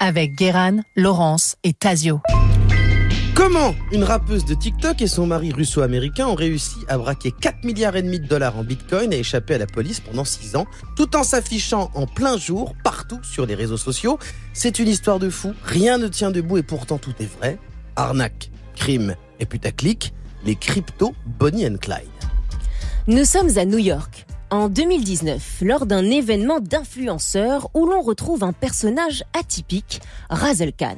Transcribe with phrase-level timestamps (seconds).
[0.00, 2.20] Avec Guéran, Laurence et Tazio.
[3.34, 7.96] Comment une rappeuse de TikTok et son mari russo-américain ont réussi à braquer 4 milliards
[7.96, 10.66] et demi de dollars en bitcoin et échapper à la police pendant 6 ans,
[10.96, 14.18] tout en s'affichant en plein jour partout sur les réseaux sociaux?
[14.52, 17.58] C'est une histoire de fou, rien ne tient debout et pourtant tout est vrai.
[17.96, 20.12] Arnaque, crime et putaclic,
[20.44, 22.08] les cryptos Bonnie and Clyde.
[23.06, 24.23] Nous sommes à New York.
[24.54, 30.00] En 2019, lors d'un événement d'influenceurs où l'on retrouve un personnage atypique,
[30.30, 30.94] Razel Khan.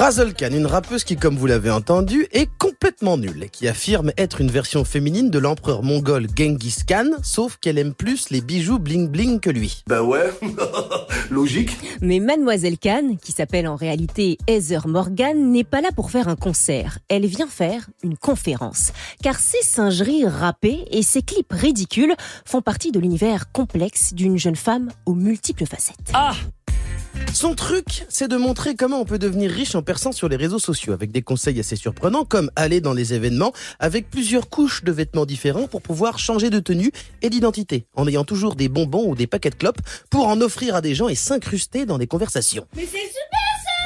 [0.00, 4.12] Razel Khan, une rappeuse qui, comme vous l'avez entendu, est complètement nulle et qui affirme
[4.16, 8.78] être une version féminine de l'empereur mongol Genghis Khan, sauf qu'elle aime plus les bijoux
[8.78, 9.82] bling bling que lui.
[9.86, 10.30] Bah ouais,
[11.30, 11.76] logique.
[12.00, 16.36] Mais Mademoiselle Khan, qui s'appelle en réalité Heather Morgan, n'est pas là pour faire un
[16.36, 16.98] concert.
[17.10, 18.92] Elle vient faire une conférence.
[19.22, 22.14] Car ses singeries râpées et ses clips ridicules
[22.46, 26.10] font partie de l'univers complexe d'une jeune femme aux multiples facettes.
[26.14, 26.32] Ah
[27.32, 30.58] son truc, c'est de montrer comment on peut devenir riche en perçant sur les réseaux
[30.58, 34.92] sociaux avec des conseils assez surprenants comme aller dans les événements avec plusieurs couches de
[34.92, 39.14] vêtements différents pour pouvoir changer de tenue et d'identité en ayant toujours des bonbons ou
[39.14, 42.66] des paquets de clopes pour en offrir à des gens et s'incruster dans des conversations.
[42.76, 42.98] Mais c'est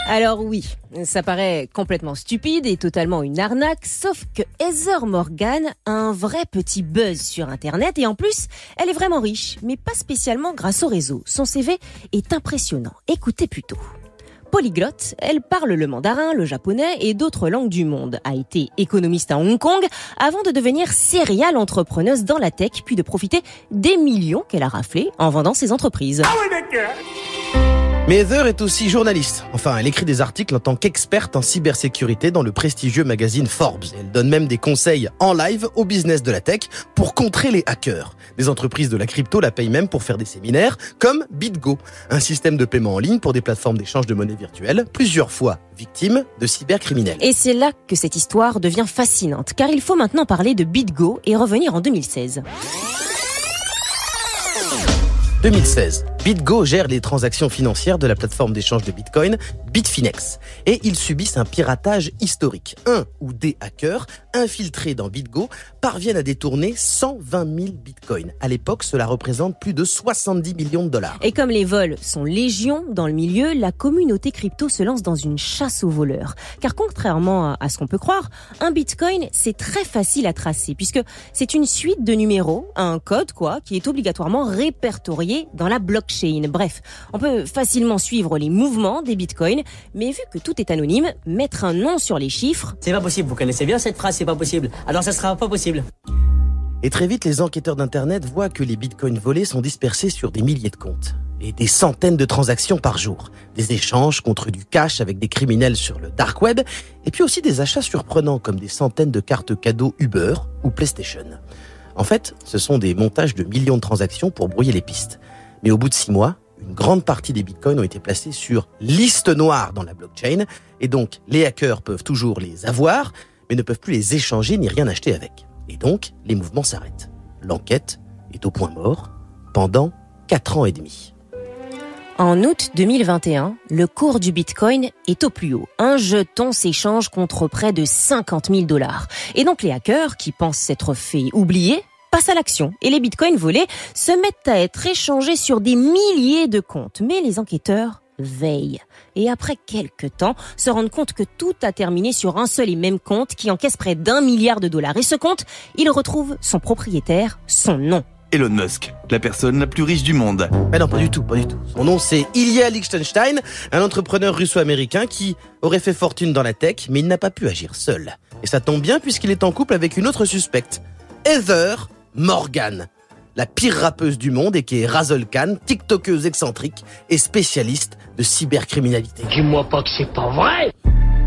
[0.07, 5.91] alors oui, ça paraît complètement stupide et totalement une arnaque, sauf que Heather Morgan a
[5.91, 9.95] un vrai petit buzz sur Internet et en plus, elle est vraiment riche, mais pas
[9.95, 11.23] spécialement grâce au réseau.
[11.25, 11.79] Son CV
[12.13, 12.93] est impressionnant.
[13.09, 13.79] Écoutez plutôt.
[14.51, 18.21] Polyglotte, elle parle le mandarin, le japonais et d'autres langues du monde.
[18.23, 19.85] A été économiste à Hong Kong
[20.17, 24.69] avant de devenir serial entrepreneuse dans la tech puis de profiter des millions qu'elle a
[24.69, 26.23] raflés en vendant ses entreprises.
[26.25, 27.24] Ah
[28.07, 29.45] mais Heather est aussi journaliste.
[29.55, 33.85] Enfin, elle écrit des articles en tant qu'experte en cybersécurité dans le prestigieux magazine Forbes.
[33.99, 36.61] Elle donne même des conseils en live au business de la tech
[36.95, 38.15] pour contrer les hackers.
[38.37, 41.79] Des entreprises de la crypto la payent même pour faire des séminaires, comme BitGo,
[42.11, 45.59] un système de paiement en ligne pour des plateformes d'échange de monnaie virtuelle, plusieurs fois
[45.77, 47.17] victime de cybercriminels.
[47.21, 51.21] Et c'est là que cette histoire devient fascinante, car il faut maintenant parler de BitGo
[51.25, 52.43] et revenir en 2016.
[55.45, 56.07] 2016.
[56.25, 59.37] BitGo gère les transactions financières de la plateforme d'échange de Bitcoin
[59.71, 62.77] Bitfinex et ils subissent un piratage historique.
[62.87, 65.51] Un ou des hackers infiltrés dans BitGo
[65.83, 68.33] parviennent à détourner 120 000 Bitcoins.
[68.41, 71.19] À l'époque, cela représente plus de 70 millions de dollars.
[71.21, 75.15] Et comme les vols sont légion dans le milieu, la communauté crypto se lance dans
[75.15, 76.37] une chasse aux voleurs.
[76.61, 78.31] Car contrairement à ce qu'on peut croire,
[78.61, 81.01] un Bitcoin, c'est très facile à tracer puisque
[81.35, 86.43] c'est une suite de numéros, un code quoi, qui est obligatoirement répertorié dans la blockchain
[86.49, 89.63] Bref, on peut facilement suivre les mouvements des bitcoins,
[89.95, 92.75] mais vu que tout est anonyme, mettre un nom sur les chiffres...
[92.81, 94.71] C'est pas possible, vous connaissez bien cette phrase, c'est pas possible.
[94.87, 95.85] Alors ça sera pas possible.
[96.83, 100.43] Et très vite, les enquêteurs d'Internet voient que les bitcoins volés sont dispersés sur des
[100.43, 103.31] milliers de comptes et des centaines de transactions par jour.
[103.55, 106.61] Des échanges contre du cash avec des criminels sur le dark web,
[107.05, 111.25] et puis aussi des achats surprenants comme des centaines de cartes cadeaux Uber ou PlayStation.
[111.97, 115.21] En fait, ce sont des montages de millions de transactions pour brouiller les pistes.
[115.63, 118.69] Mais au bout de six mois, une grande partie des bitcoins ont été placés sur
[118.81, 120.45] liste noire dans la blockchain.
[120.81, 123.13] Et donc, les hackers peuvent toujours les avoir,
[123.49, 125.47] mais ne peuvent plus les échanger ni rien acheter avec.
[125.69, 127.11] Et donc, les mouvements s'arrêtent.
[127.43, 128.01] L'enquête
[128.33, 129.11] est au point mort
[129.53, 129.93] pendant
[130.27, 131.14] quatre ans et demi.
[132.17, 135.67] En août 2021, le cours du Bitcoin est au plus haut.
[135.79, 139.09] Un jeton s'échange contre près de 50 000 dollars.
[139.35, 141.83] Et donc les hackers, qui pensent s'être fait oublier,
[142.13, 143.67] passe à l'action et les bitcoins volés
[143.97, 147.01] se mettent à être échangés sur des milliers de comptes.
[147.01, 148.81] Mais les enquêteurs veillent
[149.17, 152.77] et après quelques temps se rendent compte que tout a terminé sur un seul et
[152.77, 154.97] même compte qui encaisse près d'un milliard de dollars.
[154.97, 158.05] Et ce compte, il retrouve son propriétaire, son nom.
[158.35, 160.51] Elon Musk, la personne la plus riche du monde.
[160.73, 161.61] Mais non, pas du tout, pas du tout.
[161.73, 163.41] Son nom, c'est Ilya Liechtenstein,
[163.71, 167.47] un entrepreneur russo-américain qui aurait fait fortune dans la tech, mais il n'a pas pu
[167.47, 168.17] agir seul.
[168.43, 170.83] Et ça tombe bien puisqu'il est en couple avec une autre suspecte,
[171.25, 172.89] Heather Morgan,
[173.37, 178.25] la pire rappeuse du monde et qui est Razel Khan, tiktokeuse excentrique et spécialiste de
[178.25, 179.23] cybercriminalité.
[179.31, 180.73] Dis-moi pas que c'est pas vrai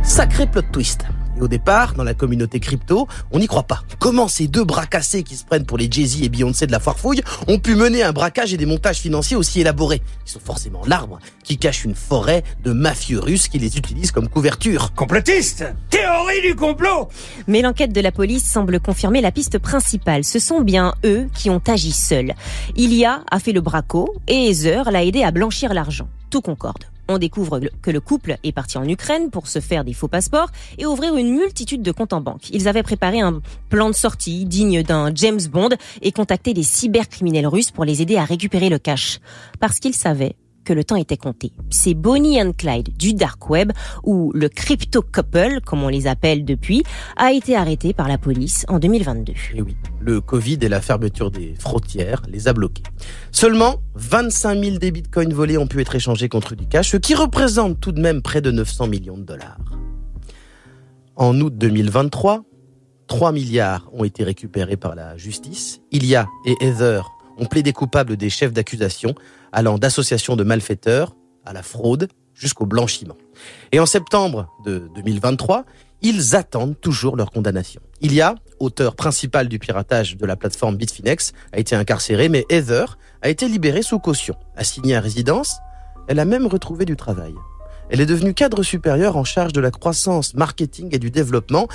[0.04, 1.06] Sacré plot twist.
[1.38, 3.84] Et au départ, dans la communauté crypto, on n'y croit pas.
[4.00, 6.80] Comment ces deux bras cassés qui se prennent pour les Jay-Z et Beyoncé de la
[6.80, 10.02] foire fouille ont pu mener un braquage et des montages financiers aussi élaborés?
[10.26, 14.30] Ils sont forcément l'arbre qui cache une forêt de mafieux russes qui les utilisent comme
[14.30, 14.94] couverture.
[14.96, 17.10] Complotiste Théorie du complot
[17.48, 20.24] Mais l'enquête de la police semble confirmer la piste principale.
[20.24, 22.34] Ce sont bien eux qui ont agi seuls.
[22.76, 26.08] Ilia a fait le braco et Heather l'a aidé à blanchir l'argent.
[26.30, 26.86] Tout concorde.
[27.10, 30.50] On découvre que le couple est parti en Ukraine pour se faire des faux passeports
[30.78, 32.50] et ouvrir une multitude de comptes en banque.
[32.52, 35.70] Ils avaient préparé un plan de sortie digne d'un James Bond
[36.02, 39.20] et contacté des cybercriminels russes pour les aider à récupérer le cash.
[39.60, 40.36] Parce qu'ils savaient
[40.68, 41.54] que le temps était compté.
[41.70, 43.72] C'est Bonnie and Clyde du dark web,
[44.04, 46.84] ou le crypto couple, comme on les appelle depuis,
[47.16, 49.34] a été arrêté par la police en 2022.
[49.56, 52.84] Et oui, le Covid et la fermeture des frontières les a bloqués.
[53.32, 57.16] Seulement 25 000 des bitcoins volés ont pu être échangés contre du cash, ce qui
[57.16, 59.58] représente tout de même près de 900 millions de dollars.
[61.16, 62.44] En août 2023,
[63.08, 65.80] 3 milliards ont été récupérés par la justice.
[65.94, 67.04] Ilia et Heather
[67.38, 69.16] ont plaidé coupables des chefs d'accusation
[69.52, 73.18] allant d'associations de malfaiteurs à la fraude jusqu'au blanchiment.
[73.72, 75.66] Et en septembre de 2023,
[76.02, 77.82] ils attendent toujours leur condamnation.
[78.02, 83.30] Ilia, auteur principal du piratage de la plateforme Bitfinex, a été incarcéré, mais Heather a
[83.30, 84.36] été libérée sous caution.
[84.56, 85.58] Assignée à résidence,
[86.08, 87.34] elle a même retrouvé du travail.
[87.90, 91.68] Elle est devenue cadre supérieur en charge de la croissance, marketing et du développement.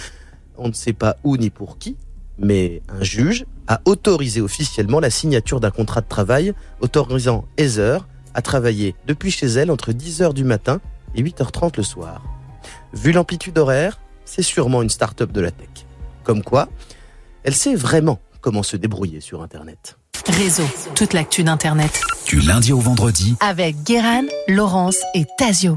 [0.56, 1.96] On ne sait pas où ni pour qui,
[2.38, 8.42] mais un juge a autorisé officiellement la signature d'un contrat de travail autorisant Heather à
[8.42, 10.80] travailler depuis chez elle entre 10h du matin
[11.14, 12.22] et 8h30 le soir.
[12.92, 15.68] Vu l'amplitude horaire, c'est sûrement une start-up de la tech.
[16.24, 16.68] Comme quoi,
[17.44, 19.96] elle sait vraiment comment se débrouiller sur Internet.
[20.28, 20.64] Réseau,
[20.94, 22.00] toute l'actu d'Internet.
[22.26, 23.34] Du lundi au vendredi.
[23.40, 25.70] Avec Guéran, Laurence et Tazio.